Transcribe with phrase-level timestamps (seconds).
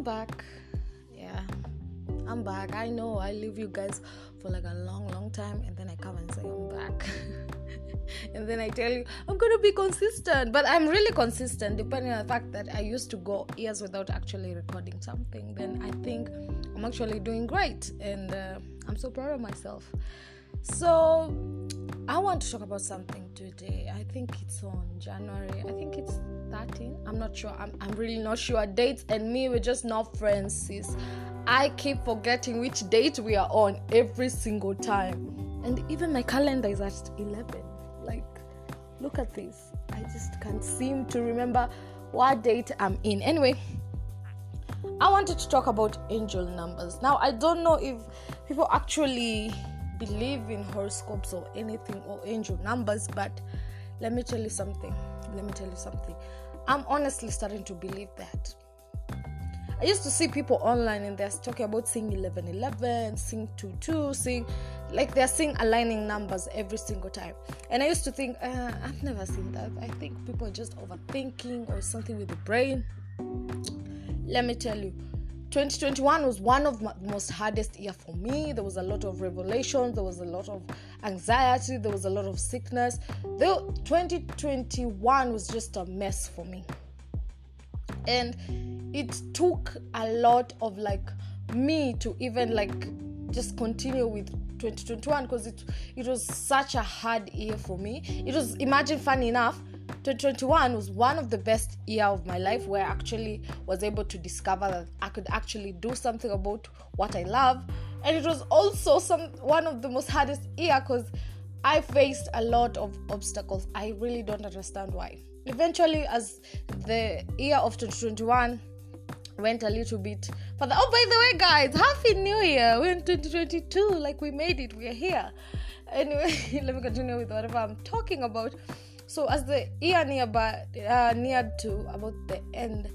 [0.00, 0.42] I'm back.
[1.14, 1.42] Yeah,
[2.26, 2.74] I'm back.
[2.74, 4.00] I know I leave you guys
[4.40, 7.06] for like a long, long time, and then I come and say I'm back.
[8.34, 12.18] and then I tell you I'm gonna be consistent, but I'm really consistent depending on
[12.20, 15.54] the fact that I used to go years without actually recording something.
[15.54, 16.30] Then I think
[16.74, 18.58] I'm actually doing great, and uh,
[18.88, 19.84] I'm so proud of myself.
[20.62, 21.30] So
[22.10, 23.88] I want to talk about something today.
[23.94, 25.60] I think it's on January.
[25.60, 26.18] I think it's
[26.50, 26.98] 13.
[27.06, 27.54] I'm not sure.
[27.56, 28.66] I'm, I'm really not sure.
[28.66, 30.96] Dates and me, we're just not friends, sis.
[31.46, 35.62] I keep forgetting which date we are on every single time.
[35.64, 37.46] And even my calendar is at 11.
[38.02, 38.26] Like,
[39.00, 39.70] look at this.
[39.92, 41.70] I just can't seem to remember
[42.10, 43.22] what date I'm in.
[43.22, 43.54] Anyway,
[45.00, 47.00] I wanted to talk about angel numbers.
[47.02, 48.02] Now, I don't know if
[48.48, 49.54] people actually
[50.00, 53.40] believe in horoscopes or anything or angel numbers, but
[54.00, 54.92] let me tell you something.
[55.36, 56.16] Let me tell you something.
[56.66, 58.54] I'm honestly starting to believe that.
[59.80, 64.46] I used to see people online and they're talking about seeing 1111, seeing 22, seeing
[64.92, 67.34] like they're seeing aligning numbers every single time.
[67.70, 69.70] And I used to think, uh, I've never seen that.
[69.80, 72.84] I think people are just overthinking or something with the brain.
[74.26, 74.92] Let me tell you,
[75.50, 78.52] 2021 was one of the most hardest year for me.
[78.52, 80.62] There was a lot of revelations there was a lot of
[81.02, 83.00] anxiety there was a lot of sickness.
[83.36, 86.64] Though 2021 was just a mess for me.
[88.06, 88.36] And
[88.94, 91.10] it took a lot of like
[91.52, 92.86] me to even like
[93.32, 94.28] just continue with
[94.60, 95.64] 2021 because it
[95.96, 98.02] it was such a hard year for me.
[98.24, 99.60] It was imagine funny enough
[100.02, 104.04] 2021 was one of the best year of my life where I actually was able
[104.04, 107.62] to discover that I could actually do something about what I love.
[108.02, 111.10] And it was also some one of the most hardest year because
[111.64, 113.68] I faced a lot of obstacles.
[113.74, 115.18] I really don't understand why.
[115.44, 116.40] Eventually as
[116.86, 118.58] the year of 2021
[119.38, 120.74] went a little bit further.
[120.76, 122.78] Oh by the way guys happy new year!
[122.80, 124.74] We're in 2022 like we made it.
[124.74, 125.30] We're here.
[125.92, 128.54] Anyway let me continue with whatever I'm talking about
[129.10, 132.88] so as the year nearby uh, neared to about the end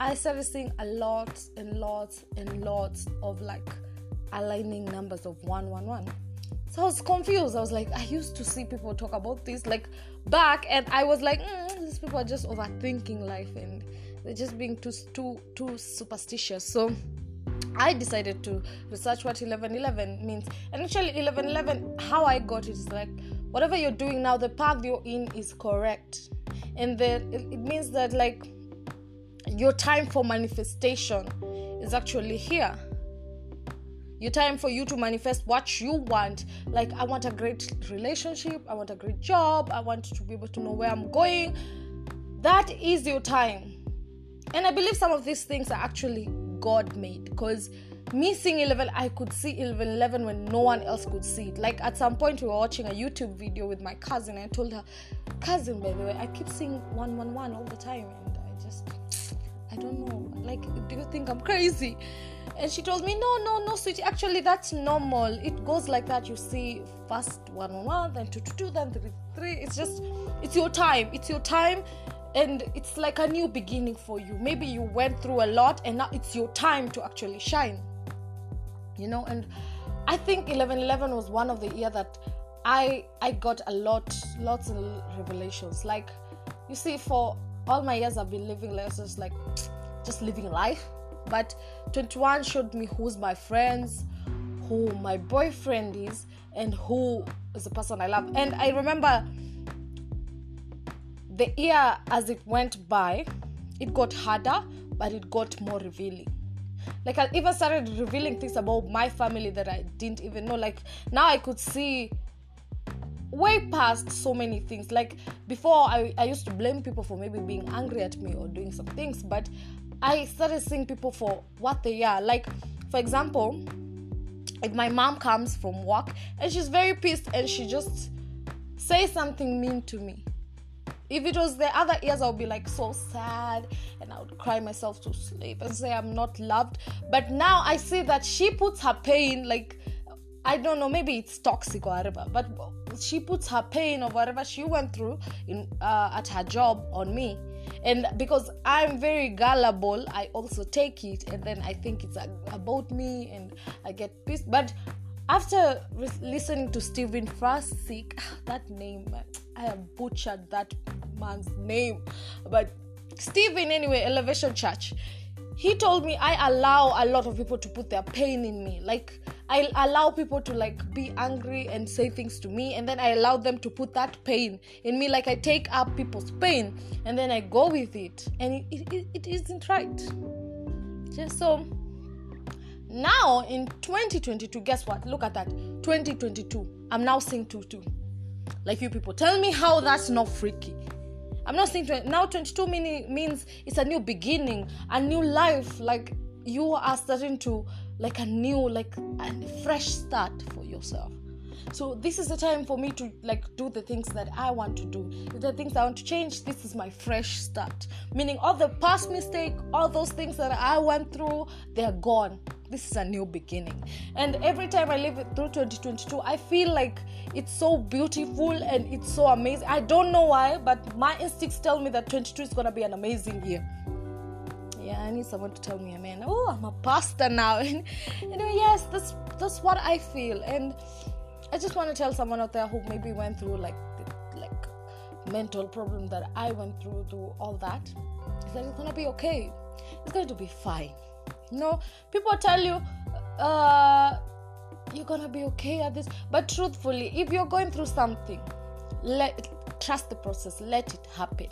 [0.00, 3.68] i started seeing a lot and lots and lots of like
[4.32, 6.10] aligning numbers of 111
[6.70, 7.54] so i was confused.
[7.54, 9.88] I was like i used to see people talk about this like
[10.28, 13.84] back and i was like mm, these people are just overthinking life and
[14.24, 16.62] they're just being too too too superstitious.
[16.62, 16.94] So
[17.76, 20.46] I decided to research what 1111 means.
[20.72, 23.08] And actually, 1111, how I got it is like
[23.50, 26.30] whatever you're doing now, the path you're in is correct.
[26.76, 28.52] And then it, means that, like,
[29.46, 31.26] your time for manifestation
[31.82, 32.74] is actually here.
[34.20, 36.44] Your time for you to manifest what you want.
[36.66, 40.34] Like, I want a great relationship, I want a great job, I want to be
[40.34, 41.56] able to know where I'm going.
[42.40, 43.78] That is your time.
[44.54, 46.28] And I believe some of these things are actually
[46.60, 47.70] God made because
[48.12, 51.58] me seeing 11 i could see 11 11 when no one else could see it.
[51.58, 54.48] Like at some point we were watching a youtube video with my cousin and i
[54.48, 54.84] told her
[55.40, 58.88] cousin by the way i keep seeing 111 all the time and i just
[59.70, 60.32] i don't know.
[60.42, 61.96] Like do you think i'm crazy?
[62.58, 64.02] And she told me no no no sweetie.
[64.02, 65.38] Actually that's normal.
[65.44, 66.28] It goes like that.
[66.28, 70.02] You see first 111 then 222 then 33 it's just
[70.42, 71.10] it's your time.
[71.12, 71.84] It's your time
[72.34, 74.34] and it's like a new beginning for you.
[74.40, 77.78] Maybe you went through a lot and now it's your time to actually shine
[78.98, 79.24] you know?
[79.26, 79.46] And
[80.06, 82.18] i think 1111 was one of the year that
[82.64, 84.76] i i got a lot lots of
[85.16, 85.84] revelations.
[85.84, 86.08] Like
[86.68, 89.32] you see for all my years i've been living lessons like
[90.04, 90.84] just living life.
[91.30, 91.54] But
[91.92, 94.04] 21 showed me who's my friends
[94.68, 98.30] who my boyfriend is and who is the person i love.
[98.34, 99.24] And i remember
[101.36, 103.24] the year as it went by
[103.80, 104.62] it got harder
[104.96, 106.26] but it got more revealing
[107.04, 110.54] like i even started revealing things about my family that i didn't even know.
[110.54, 110.78] Like
[111.12, 112.10] now i could see
[113.30, 114.90] way past so many things.
[114.90, 115.16] Like
[115.48, 118.72] before I, I used to blame people for maybe being angry at me or doing
[118.72, 119.48] some things but
[120.00, 122.20] i started seeing people for what they are.
[122.20, 122.46] Like
[122.90, 123.60] for example
[124.62, 126.08] if my mom comes from work
[126.40, 128.10] and she's very pissed and she just
[128.76, 130.24] says something mean to me
[131.10, 133.66] if it was the other years, I would be like so sad
[134.00, 136.78] and I would cry myself to sleep and say I'm not loved.
[137.10, 139.78] But now I see that she puts her pain, like,
[140.44, 142.46] I don't know, maybe it's toxic or whatever, but
[143.00, 147.14] she puts her pain or whatever she went through in uh, at her job on
[147.14, 147.38] me.
[147.84, 152.16] And because I'm very gullible, I also take it and then I think it's
[152.50, 154.50] about me and I get pissed.
[154.50, 154.72] But
[155.28, 159.14] after re- listening to Stephen Furtick, that name,
[159.56, 160.72] I have butchered that
[161.18, 162.02] man's name,
[162.50, 162.70] but
[163.18, 164.94] Stephen, anyway, Elevation Church,
[165.56, 168.80] he told me I allow a lot of people to put their pain in me.
[168.80, 173.00] Like I allow people to like be angry and say things to me, and then
[173.00, 175.08] I allow them to put that pain in me.
[175.08, 179.06] Like I take up people's pain and then I go with it, and it, it,
[179.14, 179.98] it isn't right.
[181.12, 181.66] Just so
[182.90, 185.06] now in 2022, guess what?
[185.06, 185.48] Look at that.
[185.82, 186.66] 2022.
[186.90, 187.82] I'm now seeing 2 2.
[188.64, 190.74] Like you people, tell me how that's not freaky.
[191.46, 195.80] I'm not saying 20, now 22 meaning, means it's a new beginning, a new life.
[195.80, 196.12] Like
[196.44, 197.66] you are starting to
[197.98, 201.12] like a new like a fresh start for yourself
[201.72, 204.76] so this is the time for me to like do the things that i want
[204.76, 205.08] to do.
[205.38, 207.86] The things i want to change this is my fresh start.
[208.14, 212.38] Meaning all the past mistake all those things that i went through they're gone.
[212.70, 213.82] This is a new beginning.
[214.16, 217.00] And every time i live through 2022 i feel like
[217.34, 219.68] it's so beautiful and it's so amazing.
[219.68, 222.82] I don't know why but my instincts tell me that 22 is going to be
[222.82, 223.66] an amazing year.
[224.80, 227.58] Yeah i need someone to tell me amen oh i'm a pastor now.
[227.58, 227.84] And
[228.22, 230.42] you yes that's that's what i feel.
[230.42, 230.74] And
[231.52, 234.68] i just want to tell someone out there who maybe went through like the, like
[235.32, 237.82] mental problem that i went through through all that.
[238.46, 239.52] Is that it's gonna be okay.
[240.02, 240.92] It's going to be fine.
[241.50, 241.80] You know
[242.10, 242.80] people tell you
[243.38, 244.18] uh
[244.94, 248.40] you're gonna be okay at this but truthfully if you're going through something
[249.02, 249.48] let
[249.80, 250.60] trust the process.
[250.60, 251.48] Let it happen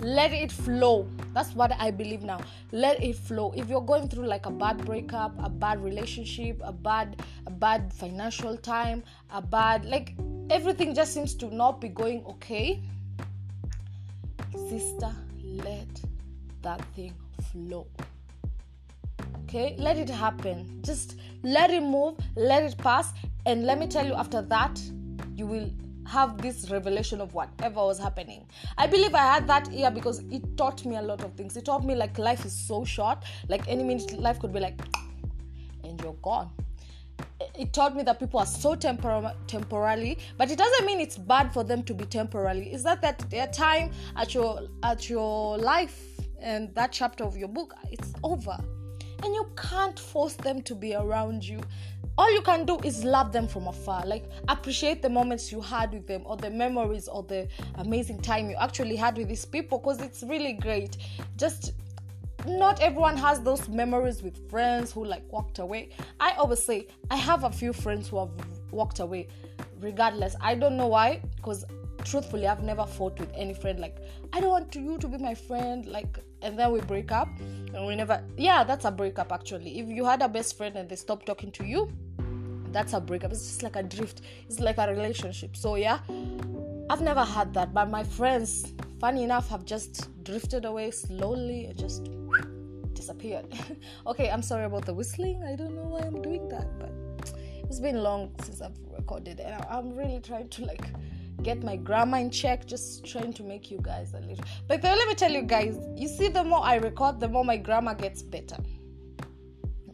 [0.00, 1.08] let it flow.
[1.34, 2.40] That's what i believe now.
[2.72, 3.52] Let it flow.
[3.56, 7.92] If you're going through like a bad breakup a bad relationship a bad a bad
[7.92, 9.02] financial time
[9.32, 10.14] a bad like
[10.50, 12.80] everything just seems to not be going okay
[14.68, 15.12] sister
[15.64, 15.88] let
[16.62, 17.14] that thing
[17.52, 17.86] flow.
[19.44, 19.74] Okay?
[19.78, 20.80] Let it happen.
[20.82, 23.12] Just let it move let it pass
[23.46, 24.80] and let me tell you after that
[25.34, 25.70] you will
[26.10, 28.44] have this revelation of whatever was happening.
[28.76, 31.56] I believe I had that year because it taught me a lot of things.
[31.56, 33.18] It taught me like life is so short,
[33.48, 34.80] like any minute life could be like,
[35.84, 36.50] and you're gone.
[37.58, 41.52] It taught me that people are so tempor- temporarily, but it doesn't mean it's bad
[41.52, 42.72] for them to be temporarily.
[42.72, 46.00] Is that that their time at your at your life
[46.40, 48.58] and that chapter of your book it's over,
[49.22, 51.60] and you can't force them to be around you.
[52.18, 55.92] All you can do is love them from afar like appreciate the moments you had
[55.92, 59.78] with them or the memories or the amazing time you actually had with these people
[59.78, 60.96] because it's really great.
[61.36, 61.72] Just
[62.46, 65.90] not everyone has those memories with friends who like walked away.
[66.18, 68.30] I always say i have a few friends who have
[68.70, 69.28] walked away
[69.80, 70.36] regardless.
[70.40, 71.64] I don't know why because
[72.04, 73.96] truthfully i've never fought with any friend like
[74.32, 77.28] i don't want you to be my friend like and then we break up
[77.74, 79.78] and we never yeah that's a breakup actually.
[79.78, 81.90] If you had a best friend and they stop talking to you
[82.72, 83.32] that's a breakup.
[83.32, 84.20] It's just like a drift.
[84.46, 85.56] It's like a relationship.
[85.56, 86.00] So yeah
[86.88, 91.78] i've never had that but my friends funny enough have just drifted away slowly and
[91.78, 92.08] just
[92.94, 93.46] disappeared.
[94.06, 95.42] Okay i'm sorry about the whistling.
[95.44, 96.90] I don't know why i'm doing that but
[97.68, 100.86] it's been long since i've recorded and i'm really trying to like
[101.40, 104.44] get my grammar in check, just trying to make you guys a little.
[104.68, 107.56] But let me tell you guys, you see, the more I record, the more my
[107.56, 108.56] grammar gets better.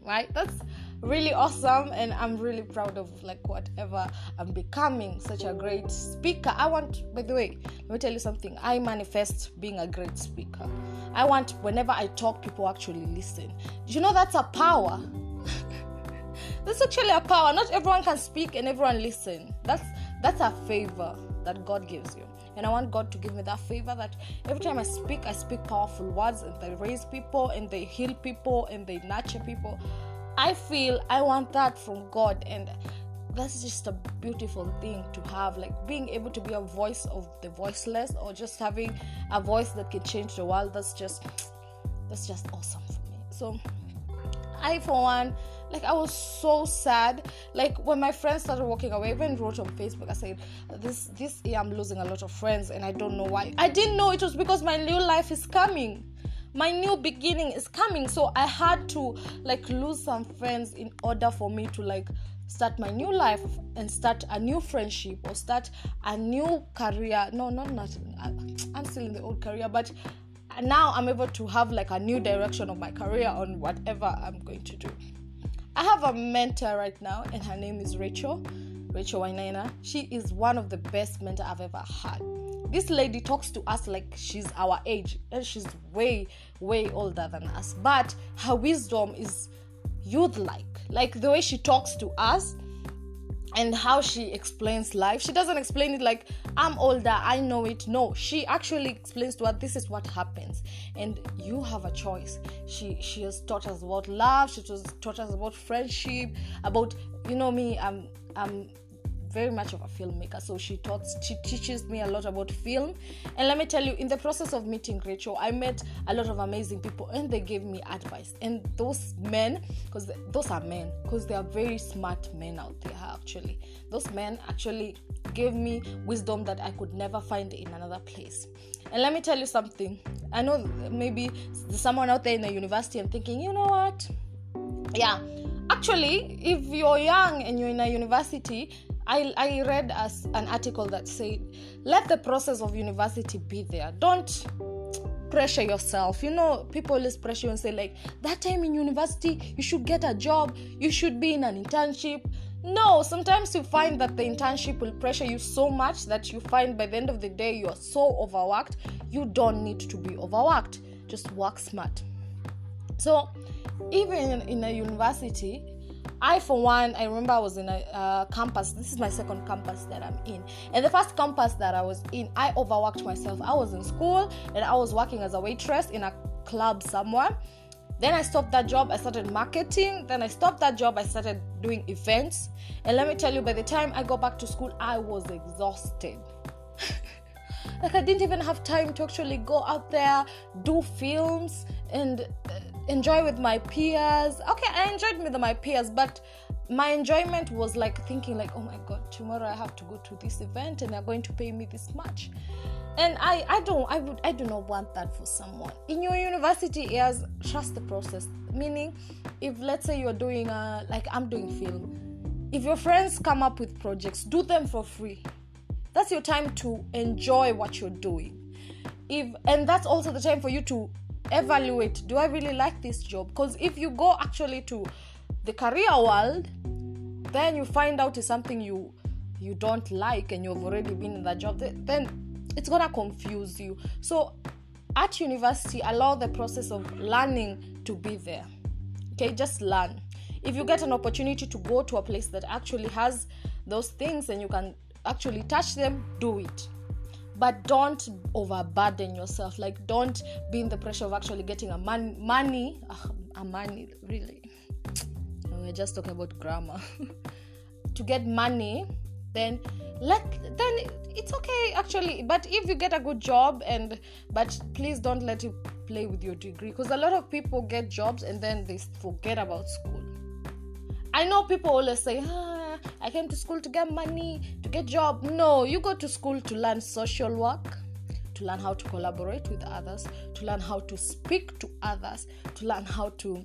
[0.04, 0.32] Right?
[0.34, 0.60] That's
[1.02, 4.08] really awesome, and I'm really proud of like whatever
[4.38, 5.20] I'm becoming.
[5.20, 6.52] Such a great speaker.
[6.56, 8.56] I want, by the way, let me tell you something.
[8.60, 10.68] I manifest being a great speaker.
[11.14, 13.52] I want whenever I talk, people actually listen.
[13.86, 15.00] Do you know that's a power?
[16.64, 17.52] that's actually a power.
[17.52, 19.54] Not everyone can speak and everyone listen.
[19.64, 19.84] That's
[20.22, 22.24] that's a favor that God gives you.
[22.56, 25.32] And I want God to give me that favor that every time I speak, I
[25.32, 29.78] speak powerful words and they raise people and they heal people and they nurture people.
[30.36, 32.70] I feel I want that from God and
[33.34, 37.28] that's just a beautiful thing to have like being able to be a voice of
[37.42, 38.98] the voiceless or just having
[39.30, 41.22] a voice that can change the world that's just
[42.08, 43.60] that's just awesome for me so
[44.62, 45.34] i for one
[45.70, 47.30] like I was so sad.
[47.54, 50.10] Like when my friends started walking away, I even wrote on Facebook.
[50.10, 50.38] I said,
[50.78, 53.52] "This this year I'm losing a lot of friends, and I don't know why.
[53.58, 56.04] I didn't know it was because my new life is coming."
[56.54, 61.30] my new beginning is coming so i had to like lose some friends in order
[61.30, 62.08] for me to like
[62.46, 63.42] start my new life
[63.76, 65.68] and start a new friendship or start
[66.04, 67.90] a new career no not not
[68.74, 69.92] i'm still in the old career but
[70.62, 74.38] now i'm able to have like a new direction of my career on whatever i'm
[74.40, 74.88] going to do
[75.76, 78.42] I have a mentor right now, and her name is Rachel.
[78.92, 79.70] Rachel Wainaina.
[79.82, 82.22] She is one of the best mentor I've ever had.
[82.72, 86.28] This lady talks to us like she's our age, and she's way,
[86.60, 87.74] way older than us.
[87.74, 89.50] But her wisdom is
[90.02, 90.64] youth like.
[90.88, 92.54] Like the way she talks to us,
[93.54, 95.20] and how she explains life.
[95.20, 97.86] She doesn't explain it like I'm older, I know it.
[97.86, 100.62] No, she actually explains to her this is what happens,
[100.94, 102.38] and you have a choice.
[102.66, 104.50] She she has taught us about love.
[104.50, 106.30] She has taught us about friendship,
[106.64, 106.94] about
[107.28, 107.78] you know me.
[107.78, 108.68] I'm I'm
[109.36, 110.40] very much of a filmmaker.
[110.40, 112.94] So she taught she teaches me a lot about film.
[113.36, 116.26] And let me tell you in the process of meeting rachel i met a lot
[116.26, 118.32] of amazing people and they gave me advice.
[118.40, 122.96] And those men because those are men because they are very smart men out there
[123.12, 123.58] actually.
[123.90, 124.96] Those men actually
[125.34, 128.48] gave me wisdom that i could never find in another place.
[128.90, 130.00] And let me tell you something.
[130.32, 130.58] I know
[130.90, 131.30] maybe
[131.70, 134.08] someone out there in the university and thinking you know what?
[134.94, 135.20] Yeah
[135.70, 138.70] actually if you're young and you're in a university
[139.06, 141.40] I, I read as an article that said,
[141.84, 143.92] let the process of university be there.
[143.98, 144.46] Don't
[145.30, 146.22] pressure yourself.
[146.22, 149.84] You know, people always pressure you and say, like, that time in university, you should
[149.84, 152.24] get a job, you should be in an internship.
[152.64, 156.76] No, sometimes you find that the internship will pressure you so much that you find
[156.76, 158.76] by the end of the day you are so overworked.
[159.10, 160.80] You don't need to be overworked.
[161.06, 162.02] Just work smart.
[162.98, 163.28] So,
[163.92, 165.62] even in a university,
[166.22, 168.72] I, for one, I remember I was in a uh, campus.
[168.72, 170.42] This is my second campus that I'm in.
[170.72, 173.40] And the first campus that I was in, I overworked myself.
[173.42, 176.12] I was in school and I was working as a waitress in a
[176.44, 177.36] club somewhere.
[177.98, 178.90] Then I stopped that job.
[178.90, 180.06] I started marketing.
[180.06, 180.98] Then I stopped that job.
[180.98, 182.50] I started doing events.
[182.84, 185.24] And let me tell you, by the time I got back to school, I was
[185.30, 186.18] exhausted.
[187.82, 190.24] like I didn't even have time to actually go out there,
[190.62, 194.40] do films, and uh, enjoy with my peers.
[194.48, 196.20] Okay, I enjoyed with my peers, but
[196.68, 200.18] my enjoyment was like thinking like, oh my god, tomorrow I have to go to
[200.20, 202.30] this event and they're going to pay me this much.
[202.98, 205.72] And I, I don't I would I do not want that for someone.
[205.88, 208.26] In your university years, trust the process.
[208.52, 208.96] Meaning
[209.42, 213.60] if let's say you're doing a like I'm doing film, if your friends come up
[213.60, 215.22] with projects, do them for free.
[215.92, 218.56] That's your time to enjoy what you're doing.
[219.08, 220.90] If and that's also the time for you to
[221.32, 223.28] evaluate do i really like this job?
[223.28, 224.84] Because if you go actually to
[225.44, 226.48] the career world
[227.32, 228.92] then you find out it's something you
[229.40, 232.08] you don't like and you've already been in that job then
[232.56, 233.76] it's gonna confuse you.
[234.00, 234.32] So
[234.94, 238.44] at university allow the process of learning to be there.
[239.12, 240.00] Okay just learn.
[240.42, 243.26] If you get an opportunity to go to a place that actually has
[243.66, 246.68] those things and you can actually touch them do it
[247.38, 249.58] but don't overburden yourself.
[249.58, 252.80] Like don't be in the pressure of actually getting a man- money.
[253.38, 254.50] A money really?
[255.50, 256.80] We're just talking about grammar.
[257.94, 258.86] To get money
[259.36, 259.60] then
[260.00, 260.24] let
[260.56, 260.78] then
[261.14, 262.22] it's okay actually.
[262.22, 264.00] But if you get a good job and
[264.32, 265.54] but please don't let it
[265.86, 266.70] play with your degree.
[266.70, 270.00] Because a lot of people get jobs and then they forget about school.
[271.14, 272.55] I know people always say ah,
[273.00, 275.22] I came to school to get money, to get job.
[275.22, 277.76] No, you go to school to learn social work,
[278.34, 282.66] to learn how to collaborate with others, to learn how to speak to others, to
[282.66, 283.44] learn how to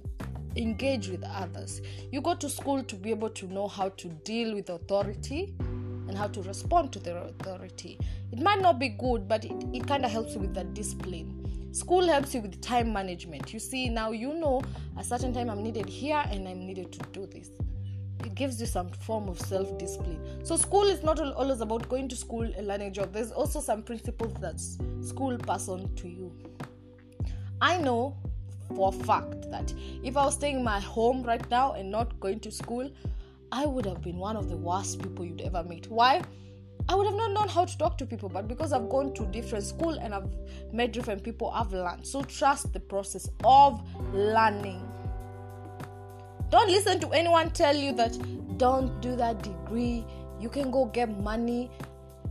[0.56, 1.82] engage with others.
[2.12, 6.18] You go to school to be able to know how to deal with authority and
[6.18, 7.98] how to respond to the authority.
[8.32, 11.38] It might not be good, but it, it kind of helps you with that discipline.
[11.74, 13.54] School helps you with time management.
[13.54, 14.62] You see, now you know
[14.98, 17.52] a certain time I'm needed here and I'm needed to do this
[18.26, 20.46] it gives you some form of self discipline.
[20.46, 23.60] So, school is not always about going to school and learning a job, there's also
[23.62, 24.60] some principles that
[25.06, 26.34] school pass on to you.
[27.62, 28.18] I know
[28.76, 29.74] for a fact that
[30.04, 32.90] if I was staying in my home right now and not going to school,
[33.52, 35.90] I would have been one of the worst people you'd ever meet.
[35.90, 36.22] Why?
[36.90, 39.26] I would have not known how to talk to people, but because I've gone to
[39.28, 40.30] different school and I've
[40.74, 42.08] met different people, I've learned.
[42.08, 43.82] So trust the process of
[44.14, 44.88] learning.
[46.52, 48.18] Don't listen to anyone tell you that
[48.58, 50.06] don't do that degree.
[50.38, 51.72] You can go get money.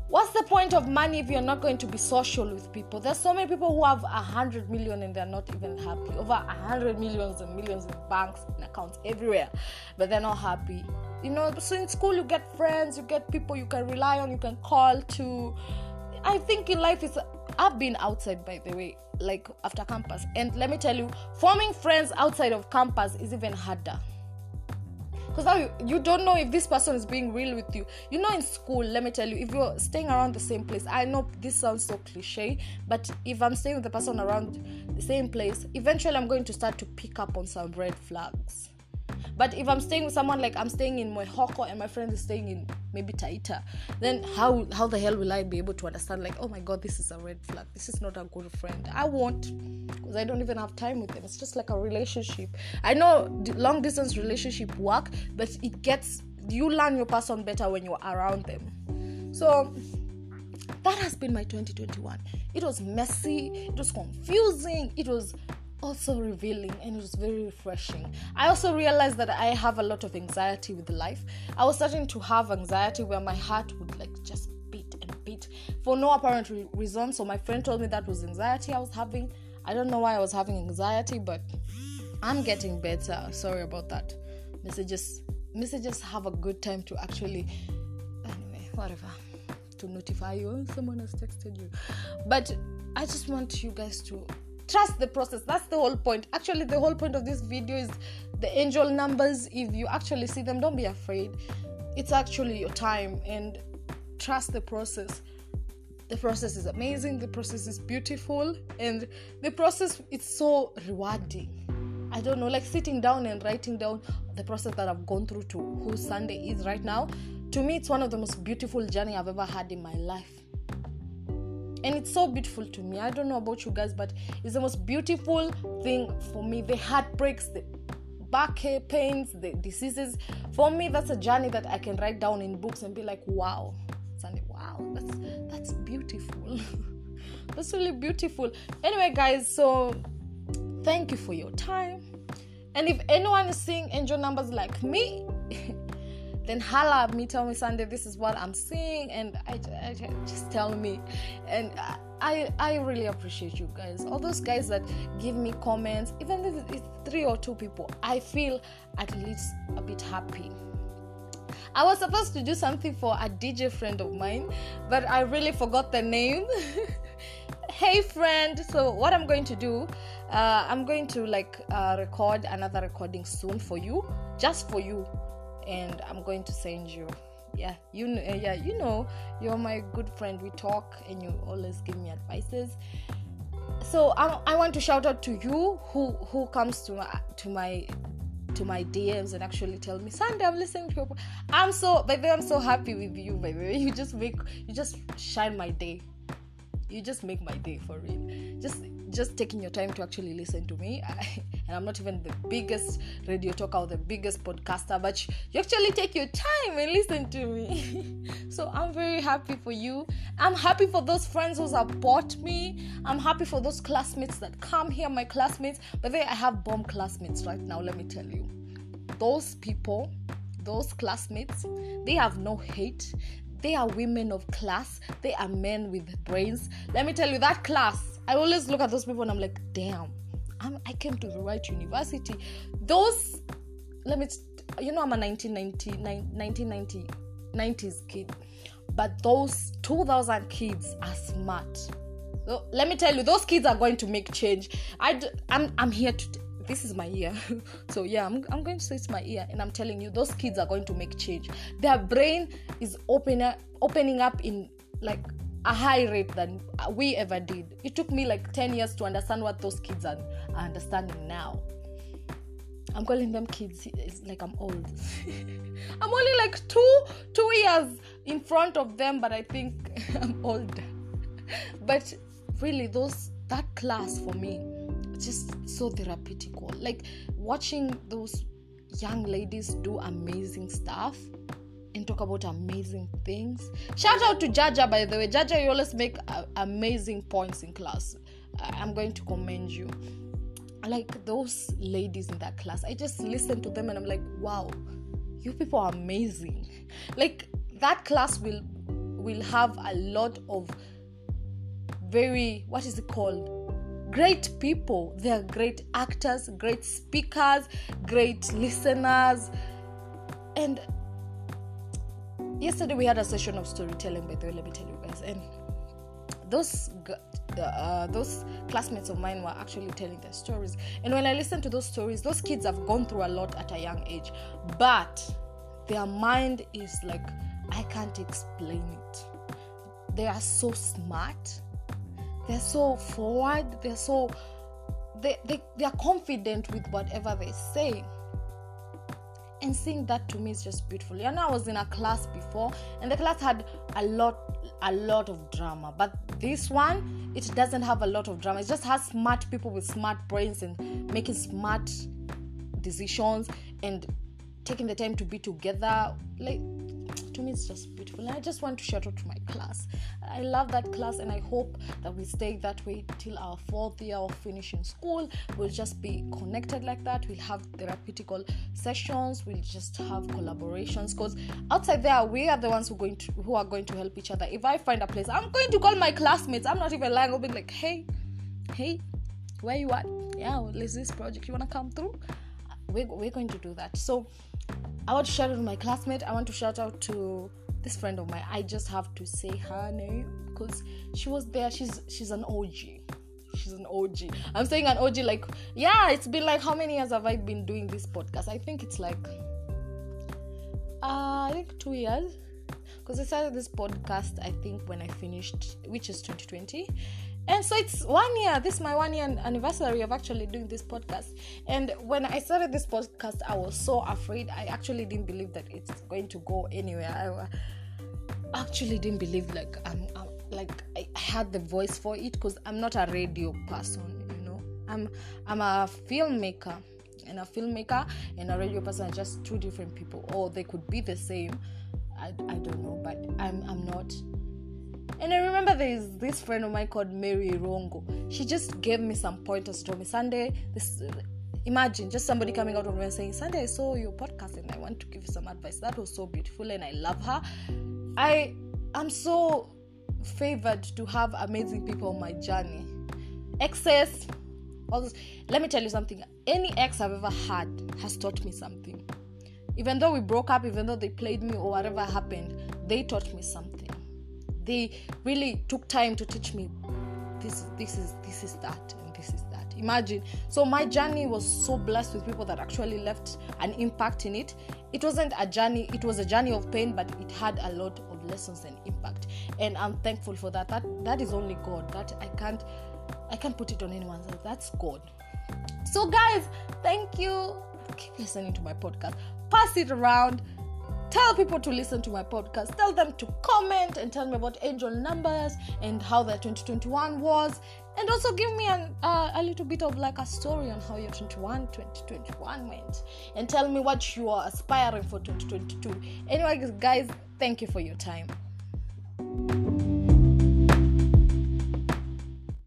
[0.08, 3.00] What's the point of money if you're not going to be social with people?
[3.00, 6.10] There's so many people who have a hundred million and they're not even happy.
[6.18, 9.48] Over a hundred millions and millions in banks and accounts everywhere,
[9.96, 10.84] but they're not happy.
[11.24, 14.30] You know, so in school you get friends, you get people you can rely on,
[14.30, 15.56] you can call to.
[16.24, 17.16] I think in life is
[17.58, 20.26] I've been outside by the way, like after campus.
[20.36, 21.08] And let me tell you,
[21.38, 23.98] forming friends outside of campus is even harder
[25.30, 28.20] because now you, you don't know if this person is being real with you you
[28.20, 31.04] know in school let me tell you if you're staying around the same place i
[31.04, 32.58] know this sounds so cliche
[32.88, 34.62] but if i'm staying with the person around
[34.96, 38.70] the same place eventually i'm going to start to pick up on some red flags
[39.40, 42.20] but if I'm staying with someone like I'm staying in Mwihoko and my friend is
[42.20, 43.62] staying in maybe Taita,
[43.98, 46.82] then how how the hell will I be able to understand like, oh my god,
[46.82, 47.66] this is a red flag.
[47.72, 48.86] This is not a good friend.
[48.92, 49.50] I won't
[50.10, 51.22] because I don't even have time with them.
[51.24, 52.56] It's just like a relationship.
[52.82, 57.84] I know long distance relationship work, but it gets you learn your person better when
[57.84, 59.72] you're around them so
[60.82, 62.18] that has been my 2021
[62.54, 65.34] it was messy it was confusing it was
[65.82, 68.12] also revealing and it was very refreshing.
[68.36, 71.24] I also realized that I have a lot of anxiety with life.
[71.56, 75.48] I was starting to have anxiety where my heart would like just beat and beat
[75.82, 77.14] for no apparent re- reason.
[77.14, 79.32] So my friend told me that was anxiety I was having.
[79.64, 81.42] I don't know why I was having anxiety, but
[82.22, 83.28] I'm getting better.
[83.30, 84.14] Sorry about that.
[84.62, 85.22] Messages
[85.54, 87.46] messages have a good time to actually
[88.24, 89.06] anyway, whatever.
[89.78, 91.70] To notify you someone has texted you.
[92.26, 92.54] But
[92.96, 94.26] I just want you guys to
[94.70, 97.90] trust the process that's the whole point actually the whole point of this video is
[98.38, 101.36] the angel numbers if you actually see them don't be afraid
[101.96, 103.58] it's actually your time and
[104.20, 105.22] trust the process
[106.10, 109.06] the process is amazing the process is beautiful and
[109.42, 111.48] the process is so rewarding
[112.12, 114.02] i don't know like sitting down and writing down
[114.34, 117.08] the process that i've gone through to who sunday is right now
[117.52, 120.40] to me it's one of the most beautiful journey i've ever had in my life
[121.82, 122.98] and it's so beautiful to me.
[122.98, 124.12] I don't know about you guys, but
[124.44, 125.50] it's the most beautiful
[125.82, 126.60] thing for me.
[126.60, 127.64] The heartbreaks, the
[128.30, 128.56] back
[128.88, 130.18] pains, the diseases.
[130.52, 133.22] For me, that's a journey that I can write down in books and be like,
[133.26, 133.74] wow,
[134.20, 135.16] Sunday, wow, that's
[135.48, 136.60] that's beautiful.
[137.56, 138.50] that's really beautiful.
[138.84, 139.94] Anyway, guys, so
[140.84, 142.02] thank you for your time.
[142.74, 145.26] And if anyone is seeing angel numbers like me,
[146.46, 149.94] then holla at me, tell me Sunday, this is what I'm seeing, and I, I
[150.26, 151.00] just tell me.
[151.48, 151.72] And
[152.20, 154.04] I, I really appreciate you guys.
[154.04, 154.82] All those guys that
[155.18, 158.60] give me comments, even if it's three or two people, I feel
[158.98, 160.52] at least a bit happy.
[161.74, 164.50] I was supposed to do something for a DJ friend of mine,
[164.88, 166.46] but I really forgot the name.
[167.70, 169.86] hey friend, so what I'm going to do,
[170.30, 174.04] uh, I'm going to like uh, record another recording soon for you,
[174.38, 175.06] just for you
[175.66, 177.06] and I'm going to send you.
[177.56, 179.06] Yeah, you know, yeah, you know,
[179.40, 180.40] you're my good friend.
[180.40, 182.76] We talk, and you always give me advices.
[183.82, 187.48] So I, I want to shout out to you who who comes to my, to
[187.48, 187.86] my
[188.56, 191.08] to my DMs and actually tell me, Sunday, I'm listening to your.
[191.52, 193.34] I'm so, by the way, I'm so happy with you.
[193.34, 194.36] By the way, you just make
[194.66, 196.00] you just shine my day.
[196.88, 198.60] You just make my day for real.
[198.60, 201.02] Just just taking your time to actually listen to me.
[201.08, 205.60] I, and I'm not even the biggest radio talker or the biggest podcaster, but you
[205.60, 208.26] actually take your time and listen to me.
[208.50, 210.04] so I'm very happy for you.
[210.36, 212.90] I'm happy for those friends who support me.
[213.04, 215.78] I'm happy for those classmates that come here, my classmates.
[216.02, 218.48] But then I have bomb classmates right now, let me tell you.
[219.20, 220.10] Those people,
[220.64, 221.64] those classmates,
[222.04, 223.14] they have no hate
[223.62, 227.62] they are women of class they are men with brains let me tell you that
[227.62, 230.10] class i always look at those people and i'm like damn
[230.60, 232.34] I'm, i came to the right university.
[232.82, 233.42] Those
[234.04, 234.26] let me
[234.80, 237.06] you know i'm a 1990 1990
[237.54, 238.32] 90s kid.
[238.94, 241.78] But those 2000 kids are smart.
[242.46, 244.70] So let me tell you those kids are going to make change.
[244.98, 247.32] I, I'm, I'm here to this is my year.
[247.90, 249.46] So yeah I'm, I'm going to say it's my year.
[249.50, 251.50] And i'm telling you those kids are going to make change.
[251.80, 252.48] Their brain
[252.80, 253.42] is open,
[253.82, 254.68] opening up in
[255.00, 255.24] like
[255.64, 257.76] a high rate than we ever did.
[257.84, 260.18] It took me like 10 years to understand what those kids are,
[260.54, 261.60] are understanding now.
[262.94, 263.86] I'm calling them kids.
[263.86, 264.86] It's like I'm old.
[266.00, 269.74] I'm only like two two years in front of them, but I think
[270.20, 270.80] I'm old.
[271.86, 272.14] But
[272.60, 274.60] really, those that class for me,
[275.18, 276.52] just so therapeutic.
[276.78, 277.02] Like
[277.36, 278.44] watching those
[278.98, 281.16] young ladies do amazing stuff
[281.94, 283.70] and talk about amazing things.
[283.96, 285.28] Shout out to Jaja, by the way.
[285.28, 288.16] Jaja, you always make uh, amazing points in class.
[288.60, 289.88] I'm going to commend you.
[290.86, 294.70] Like those ladies in that class, I just listen to them and I'm like, wow,
[295.40, 296.68] you people are amazing.
[297.16, 297.48] Like
[297.80, 300.68] that class will will have a lot of
[302.10, 303.74] very what is it called?
[304.10, 305.14] Great people.
[305.18, 307.68] They are great actors, great speakers,
[308.06, 309.50] great listeners,
[310.56, 310.80] and
[312.60, 315.22] yesterday we had a session of storytelling by the way let me tell you guys
[315.22, 315.40] and
[316.50, 316.90] those
[317.58, 320.76] uh, those classmates of mine were actually telling their stories.
[321.04, 323.72] And when i listen to those stories those kids have gone through a lot at
[323.72, 324.32] a young age
[324.78, 325.22] but
[325.86, 327.26] their mind is like
[327.70, 329.24] i can't explain it.
[330.16, 331.60] They are so smart.
[332.48, 333.80] They're so forward.
[333.80, 334.28] They're so
[335.20, 338.04] they, they, they are confident with whatever they say
[339.62, 341.16] and seeing that to me is just beautiful.
[341.16, 343.64] You know i was in a class before and the class had
[343.96, 345.92] a lot a lot of drama.
[345.96, 348.60] But this one it doesn't have a lot of drama.
[348.60, 351.90] It just has smart people with smart brains and making smart
[352.80, 353.48] decisions
[353.82, 354.06] and
[354.64, 356.14] taking the time to be together.
[356.38, 356.60] Like
[357.40, 358.26] to me it's just beautiful.
[358.26, 359.86] And i just want to shout out to my class.
[360.28, 364.00] I love that class and i hope that we stay that way till our fourth
[364.00, 365.28] year of finishing school.
[365.56, 367.26] We'll just be connected like that.
[367.28, 369.44] We'll have therapeutical sessions.
[369.46, 371.36] We'll just have collaborations because
[371.70, 374.16] outside there we are the ones who are going to who are going to help
[374.18, 374.46] each other.
[374.50, 376.66] If i find a place i'm going to call my classmates.
[376.66, 377.32] I'm not even lying.
[377.32, 378.04] I'll be like hey
[378.74, 379.00] hey
[379.62, 380.06] where you at?
[380.36, 382.18] Yeah well, there's this project you want to come through?
[382.88, 383.96] We're, we're going to do that.
[383.96, 384.26] So
[385.08, 386.22] I want to shout out to my classmate.
[386.22, 387.50] I want to shout out to
[387.82, 388.44] this friend of mine.
[388.50, 390.82] I just have to say her name because
[391.14, 391.70] she was there.
[391.70, 392.74] She's she's an OG.
[393.56, 394.34] She's an OG.
[394.54, 396.10] I'm saying an OG like yeah.
[396.10, 398.48] It's been like how many years have I been doing this podcast?
[398.48, 399.26] I think it's like
[401.02, 402.38] uh, I think two years
[402.98, 404.38] because I started this podcast.
[404.40, 406.88] I think when I finished, which is 2020,
[407.48, 410.82] and so it's one year this is my one year anniversary of actually doing this
[410.82, 411.36] podcast.
[411.66, 414.48] And when i started this podcast i was so afraid.
[414.50, 417.10] I actually didn't believe that it's going to go anywhere.
[417.10, 422.58] I actually didn't believe like i'm, I'm like i had the voice for it because
[422.66, 424.02] i'm not a radio person
[424.36, 424.60] you know.
[424.88, 425.08] I'm
[425.46, 426.76] i'm a filmmaker
[427.26, 430.86] and a filmmaker and a radio person are just two different people or they could
[430.88, 431.58] be the same.
[432.18, 434.12] I, I don't know but i'm i'm not
[435.20, 438.02] and I remember there's this friend of mine called Mary Rongo.
[438.32, 439.82] She just gave me some pointers.
[439.82, 441.02] to me Sunday, this
[441.66, 444.70] imagine just somebody coming out of me and saying, Sunday, I saw your podcast and
[444.72, 445.76] I want to give you some advice.
[445.76, 447.42] That was so beautiful and I love her.
[448.16, 448.54] I
[448.94, 449.68] am so
[450.24, 452.86] favored to have amazing people on my journey.
[453.60, 454.26] Excess.
[454.90, 455.14] Also,
[455.48, 456.24] let me tell you something.
[456.46, 457.68] Any ex I've ever had
[458.00, 459.06] has taught me something.
[459.76, 462.54] Even though we broke up, even though they played me or whatever happened,
[462.88, 463.89] they taught me something
[464.70, 464.90] they
[465.24, 466.70] really took time to teach me
[467.40, 469.74] this this is this is that and this is that.
[469.76, 470.22] Imagine.
[470.48, 474.54] So my journey was so blessed with people that actually left an impact in it.
[474.92, 477.98] It wasn't a journey it was a journey of pain but it had a lot
[478.12, 479.26] of lessons and impact.
[479.58, 480.68] And i'm thankful for that.
[480.68, 481.90] That that is only god.
[481.92, 482.62] That i can't
[483.30, 485.02] i can't put it on anyone's else that's god.
[485.84, 486.44] So guys
[486.84, 487.56] thank you.
[487.96, 489.14] Keep listening to my podcast.
[489.50, 490.42] Pass it around
[491.10, 492.76] tell people to listen to my podcast.
[492.76, 497.60] Tell them to comment and tell me about angel numbers and how their 2021 was.
[497.98, 500.96] And also give me an, uh, a little bit of like a story on how
[500.96, 503.02] your 21 2021 went.
[503.36, 507.96] And tell me what you are aspiring for 2022 anyway guys thank you for your
[507.96, 508.26] time